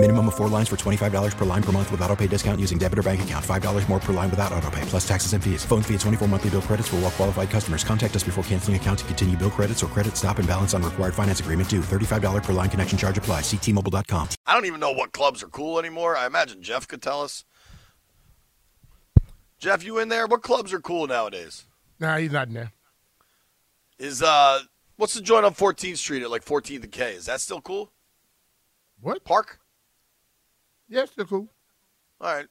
Minimum 0.00 0.28
of 0.28 0.36
four 0.36 0.46
lines 0.48 0.68
for 0.68 0.76
$25 0.76 1.36
per 1.36 1.44
line 1.44 1.62
per 1.62 1.72
month 1.72 1.90
with 1.90 2.00
auto 2.02 2.14
pay 2.14 2.28
discount 2.28 2.60
using 2.60 2.78
debit 2.78 3.00
or 3.00 3.02
bank 3.02 3.20
account. 3.22 3.44
$5 3.44 3.88
more 3.88 3.98
per 3.98 4.12
line 4.12 4.30
without 4.30 4.52
auto 4.52 4.70
pay, 4.70 4.80
plus 4.82 5.06
taxes 5.06 5.32
and 5.32 5.42
fees. 5.42 5.64
Phone 5.64 5.82
fee 5.82 5.94
at 5.94 6.00
24 6.00 6.28
monthly 6.28 6.50
bill 6.50 6.62
credits 6.62 6.86
for 6.86 6.94
all 6.96 7.02
well 7.02 7.10
qualified 7.10 7.50
customers. 7.50 7.82
Contact 7.82 8.14
us 8.14 8.22
before 8.22 8.44
canceling 8.44 8.76
account 8.76 9.00
to 9.00 9.04
continue 9.06 9.36
bill 9.36 9.50
credits 9.50 9.82
or 9.82 9.88
credit 9.88 10.16
stop 10.16 10.38
and 10.38 10.46
balance 10.46 10.72
on 10.72 10.84
required 10.84 11.14
finance 11.14 11.40
agreement 11.40 11.68
due. 11.68 11.80
$35 11.80 12.44
per 12.44 12.52
line 12.52 12.70
connection 12.70 12.96
charge 12.96 13.18
apply. 13.18 13.40
Ctmobile.com. 13.40 14.28
I 14.46 14.54
don't 14.54 14.66
even 14.66 14.78
know 14.78 14.92
what 14.92 15.10
clubs 15.10 15.42
are 15.42 15.48
cool 15.48 15.80
anymore. 15.80 16.16
I 16.16 16.26
imagine 16.26 16.62
Jeff 16.62 16.86
could 16.86 17.02
tell 17.02 17.20
us. 17.22 17.44
Jeff, 19.58 19.82
you 19.82 19.98
in 19.98 20.10
there? 20.10 20.28
What 20.28 20.42
clubs 20.42 20.72
are 20.72 20.78
cool 20.80 21.08
nowadays? 21.08 21.64
Nah, 21.98 22.18
he's 22.18 22.30
not 22.30 22.46
in 22.46 22.54
there. 22.54 22.70
Is 23.98 24.22
uh 24.22 24.60
what's 24.96 25.14
the 25.14 25.22
joint 25.22 25.44
on 25.44 25.54
14th 25.54 25.96
Street 25.96 26.22
at 26.22 26.30
like 26.30 26.44
14th 26.44 26.84
and 26.84 26.92
K? 26.92 27.14
Is 27.14 27.26
that 27.26 27.40
still 27.40 27.60
cool? 27.60 27.90
What? 29.00 29.24
Park? 29.24 29.58
Yeah, 30.88 31.04
still 31.04 31.26
cool. 31.26 31.48
All 32.20 32.34
right. 32.34 32.46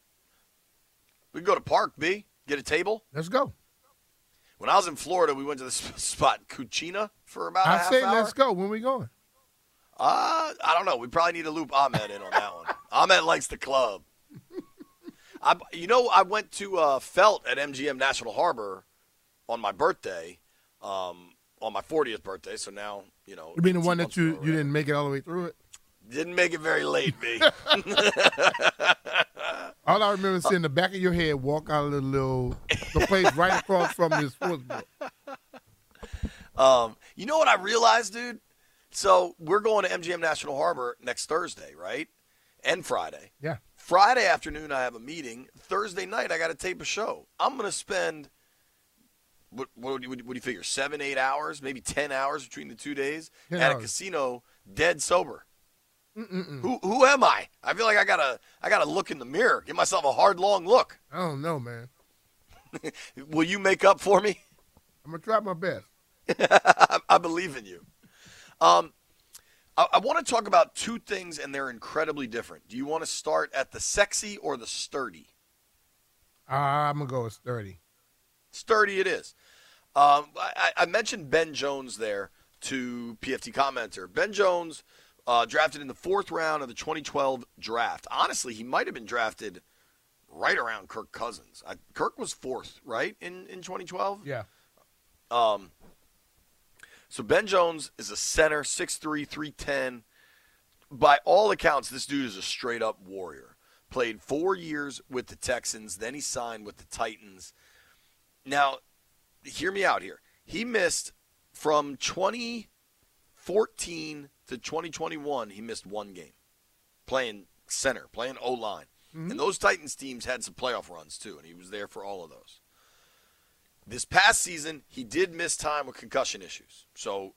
We 1.33 1.41
can 1.41 1.45
go 1.45 1.55
to 1.55 1.61
Park, 1.61 1.93
B. 1.97 2.25
Get 2.47 2.59
a 2.59 2.63
table. 2.63 3.03
Let's 3.13 3.29
go. 3.29 3.53
When 4.57 4.69
I 4.69 4.75
was 4.75 4.87
in 4.87 4.95
Florida, 4.95 5.33
we 5.33 5.43
went 5.43 5.59
to 5.59 5.65
this 5.65 5.75
spot, 5.95 6.47
Cucina, 6.47 7.09
for 7.25 7.47
about 7.47 7.67
a 7.67 7.69
I 7.69 7.77
half 7.77 7.89
say 7.89 8.03
let's 8.03 8.33
go. 8.33 8.51
When 8.51 8.69
we 8.69 8.79
going? 8.79 9.09
Uh, 9.99 10.53
I 10.63 10.73
don't 10.75 10.85
know. 10.85 10.97
We 10.97 11.07
probably 11.07 11.33
need 11.33 11.45
to 11.45 11.51
loop 11.51 11.73
Ahmed 11.73 12.11
in 12.11 12.21
on 12.21 12.31
that 12.31 12.55
one. 12.55 12.65
Ahmed 12.91 13.23
likes 13.23 13.47
the 13.47 13.57
club. 13.57 14.03
I, 15.41 15.55
you 15.73 15.87
know, 15.87 16.09
I 16.13 16.23
went 16.23 16.51
to 16.53 16.77
uh, 16.77 16.99
Felt 16.99 17.45
at 17.47 17.57
MGM 17.57 17.97
National 17.97 18.33
Harbor 18.33 18.85
on 19.47 19.59
my 19.59 19.71
birthday, 19.71 20.39
um, 20.81 21.33
on 21.61 21.73
my 21.73 21.81
40th 21.81 22.23
birthday. 22.23 22.57
So 22.57 22.71
now, 22.71 23.03
you 23.25 23.35
know. 23.35 23.53
You 23.55 23.61
mean 23.61 23.75
the 23.75 23.81
one 23.81 23.97
that 23.97 24.17
you 24.17 24.39
you 24.43 24.51
didn't 24.51 24.71
make 24.71 24.87
it 24.87 24.93
all 24.93 25.05
the 25.05 25.11
way 25.11 25.21
through 25.21 25.45
it? 25.45 25.55
Didn't 26.09 26.35
make 26.35 26.53
it 26.53 26.61
very 26.61 26.83
late, 26.83 27.15
me. 27.21 27.41
All 29.85 30.03
I 30.03 30.11
remember 30.11 30.37
is 30.37 30.43
seeing 30.43 30.61
the 30.61 30.69
back 30.69 30.91
of 30.91 30.97
your 30.97 31.13
head 31.13 31.35
walk 31.35 31.69
out 31.69 31.85
of 31.85 31.91
the 31.91 32.01
little 32.01 32.55
the 32.93 33.05
place 33.07 33.33
right 33.35 33.59
across 33.59 33.93
from 33.93 34.11
sports 34.29 34.63
book. 34.63 34.85
Um, 36.57 36.97
you 37.15 37.25
know 37.25 37.37
what 37.37 37.47
I 37.47 37.61
realized, 37.61 38.13
dude? 38.13 38.39
So 38.91 39.35
we're 39.39 39.59
going 39.59 39.85
to 39.85 39.91
MGM 39.91 40.19
National 40.19 40.57
Harbor 40.57 40.97
next 41.01 41.27
Thursday, 41.27 41.73
right? 41.75 42.07
And 42.63 42.85
Friday. 42.85 43.31
Yeah. 43.41 43.57
Friday 43.75 44.25
afternoon, 44.25 44.71
I 44.71 44.81
have 44.81 44.95
a 44.95 44.99
meeting. 44.99 45.47
Thursday 45.57 46.05
night, 46.05 46.31
I 46.31 46.37
got 46.37 46.47
to 46.47 46.55
tape 46.55 46.81
a 46.81 46.85
show. 46.85 47.27
I'm 47.39 47.57
going 47.57 47.69
to 47.69 47.71
spend, 47.71 48.29
what, 49.49 49.69
what, 49.75 50.01
do 50.01 50.07
you, 50.07 50.09
what 50.09 50.33
do 50.33 50.35
you 50.35 50.41
figure, 50.41 50.63
seven, 50.63 50.99
eight 50.99 51.17
hours, 51.17 51.61
maybe 51.61 51.79
10 51.79 52.11
hours 52.11 52.43
between 52.43 52.67
the 52.67 52.75
two 52.75 52.95
days 52.95 53.29
10 53.49 53.61
at 53.61 53.71
a 53.71 53.75
casino 53.75 54.43
dead 54.73 55.01
sober. 55.01 55.45
Who, 56.17 56.79
who 56.81 57.05
am 57.05 57.23
I? 57.23 57.47
I 57.63 57.75
feel 57.75 57.85
like 57.85 57.97
I 57.97 58.03
gotta 58.03 58.39
I 58.63 58.69
gotta 58.69 58.89
look 58.89 59.11
in 59.11 59.19
the 59.19 59.25
mirror, 59.25 59.63
give 59.65 59.75
myself 59.75 60.03
a 60.03 60.11
hard 60.11 60.39
long 60.39 60.65
look. 60.65 60.97
I 61.11 61.19
don't 61.19 61.43
know, 61.43 61.59
man. 61.59 61.89
Will 63.29 63.43
you 63.43 63.59
make 63.59 63.85
up 63.85 63.99
for 63.99 64.19
me? 64.19 64.39
I'm 65.05 65.11
gonna 65.11 65.21
try 65.21 65.39
my 65.39 65.53
best. 65.53 65.85
I, 66.39 66.99
I 67.09 67.17
believe 67.19 67.55
in 67.55 67.65
you. 67.65 67.85
Um, 68.59 68.93
I, 69.77 69.85
I 69.93 69.99
want 69.99 70.25
to 70.25 70.29
talk 70.29 70.47
about 70.47 70.73
two 70.73 70.97
things, 70.97 71.37
and 71.37 71.53
they're 71.53 71.69
incredibly 71.69 72.25
different. 72.25 72.67
Do 72.67 72.77
you 72.77 72.87
want 72.87 73.03
to 73.03 73.07
start 73.07 73.53
at 73.53 73.71
the 73.71 73.79
sexy 73.79 74.37
or 74.37 74.57
the 74.57 74.67
sturdy? 74.67 75.27
Uh, 76.49 76.55
I'm 76.55 76.97
gonna 76.97 77.09
go 77.09 77.25
with 77.25 77.33
thirty. 77.33 77.79
Sturdy 78.49 78.99
it 78.99 79.05
is. 79.05 79.35
Um, 79.95 80.25
I, 80.35 80.71
I 80.77 80.85
mentioned 80.87 81.29
Ben 81.29 81.53
Jones 81.53 81.97
there 81.97 82.31
to 82.61 83.17
PFT 83.21 83.53
commenter. 83.53 84.11
Ben 84.11 84.33
Jones 84.33 84.83
uh, 85.27 85.45
drafted 85.45 85.81
in 85.81 85.87
the 85.87 85.93
fourth 85.93 86.31
round 86.31 86.63
of 86.63 86.69
the 86.69 86.73
2012 86.73 87.43
draft. 87.59 88.07
Honestly, 88.09 88.53
he 88.53 88.63
might 88.63 88.87
have 88.87 88.93
been 88.93 89.05
drafted 89.05 89.61
right 90.29 90.57
around 90.57 90.87
Kirk 90.87 91.11
Cousins. 91.11 91.61
I, 91.67 91.73
Kirk 91.93 92.17
was 92.17 92.31
fourth, 92.33 92.79
right, 92.85 93.17
in, 93.19 93.45
in 93.47 93.61
2012? 93.61 94.25
Yeah. 94.25 94.43
Um, 95.29 95.71
so 97.09 97.23
Ben 97.23 97.45
Jones 97.45 97.91
is 97.97 98.09
a 98.09 98.15
center, 98.15 98.63
6'3", 98.63 99.27
310. 99.27 100.03
By 100.89 101.19
all 101.25 101.51
accounts, 101.51 101.89
this 101.89 102.05
dude 102.05 102.23
is 102.25 102.37
a 102.37 102.41
straight 102.41 102.81
up 102.81 103.01
warrior. 103.05 103.57
Played 103.89 104.21
four 104.21 104.55
years 104.55 105.01
with 105.09 105.27
the 105.27 105.35
Texans, 105.35 105.97
then 105.97 106.13
he 106.13 106.21
signed 106.21 106.65
with 106.65 106.77
the 106.77 106.85
Titans. 106.85 107.51
Now, 108.45 108.77
hear 109.43 109.73
me 109.73 109.83
out 109.83 110.01
here. 110.01 110.21
He 110.45 110.63
missed 110.63 111.11
from 111.51 111.97
2014 111.97 114.29
to 114.47 114.57
2021. 114.57 115.51
He 115.51 115.61
missed 115.61 115.85
one 115.85 116.13
game, 116.13 116.33
playing 117.05 117.45
center, 117.67 118.07
playing 118.11 118.37
O 118.41 118.53
line, 118.53 118.85
and 119.31 119.39
those 119.39 119.57
Titans 119.57 119.95
teams 119.95 120.25
had 120.25 120.43
some 120.43 120.53
playoff 120.53 120.89
runs 120.89 121.17
too, 121.17 121.37
and 121.37 121.45
he 121.45 121.53
was 121.53 121.69
there 121.69 121.87
for 121.87 122.03
all 122.03 122.23
of 122.23 122.29
those. 122.29 122.61
This 123.85 124.05
past 124.05 124.41
season, 124.41 124.83
he 124.87 125.03
did 125.03 125.33
miss 125.33 125.55
time 125.55 125.87
with 125.87 125.95
concussion 125.95 126.41
issues. 126.41 126.87
So, 126.93 127.33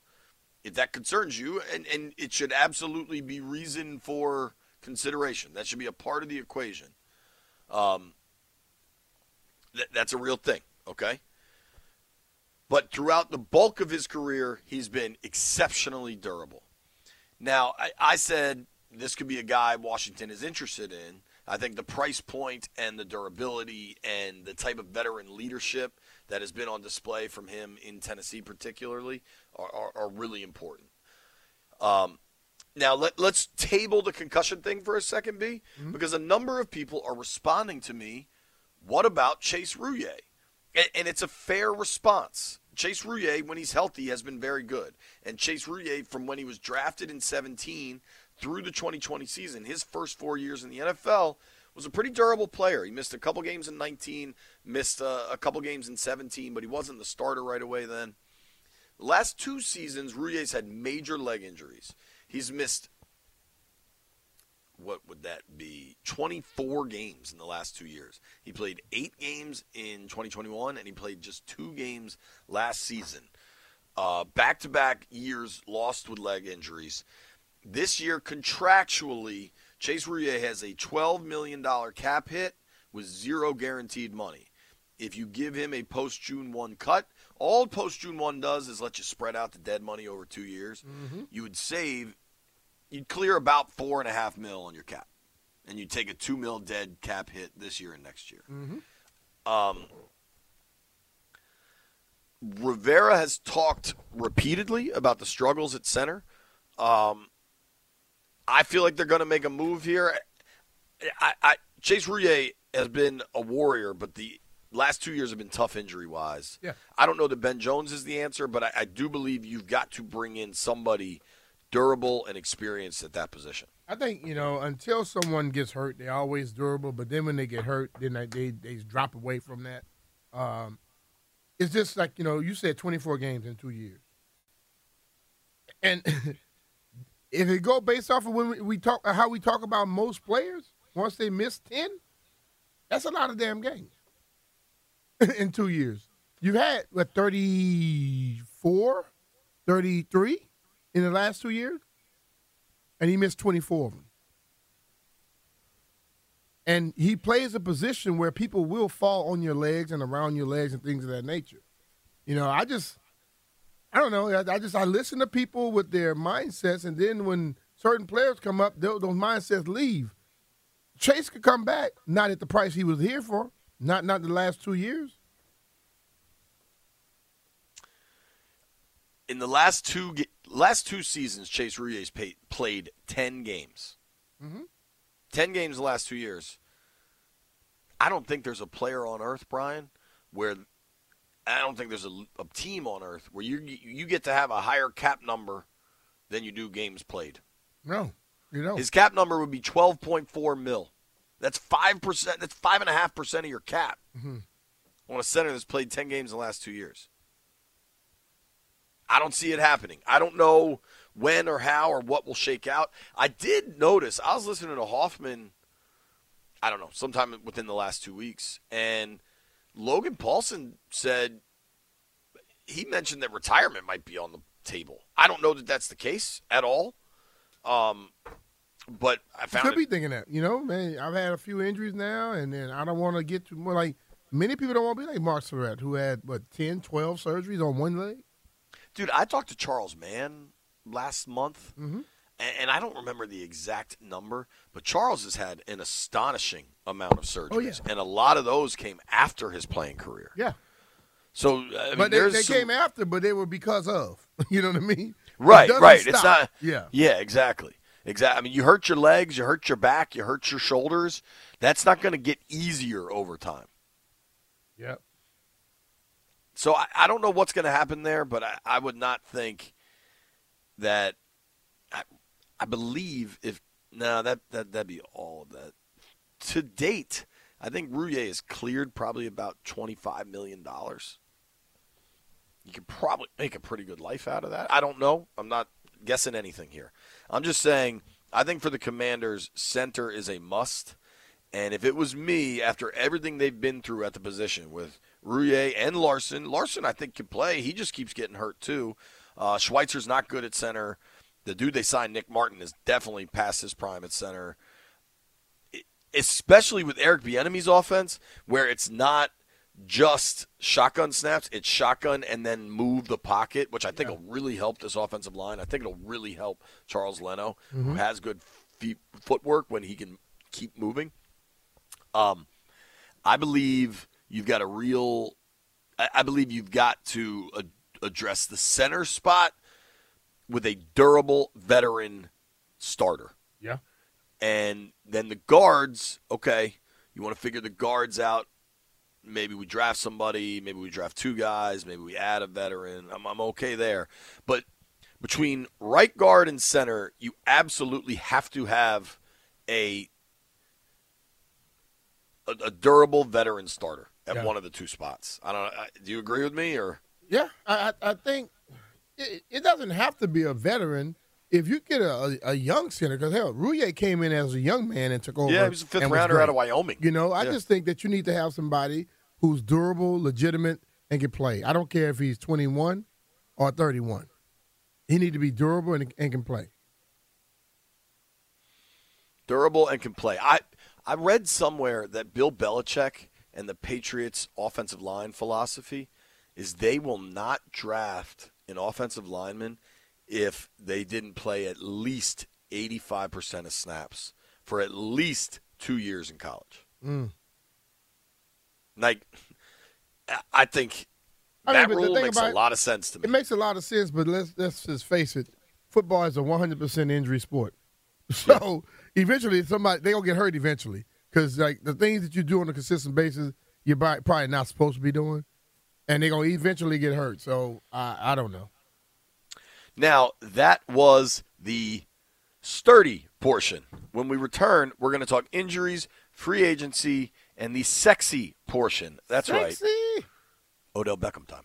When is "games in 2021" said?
69.19-70.77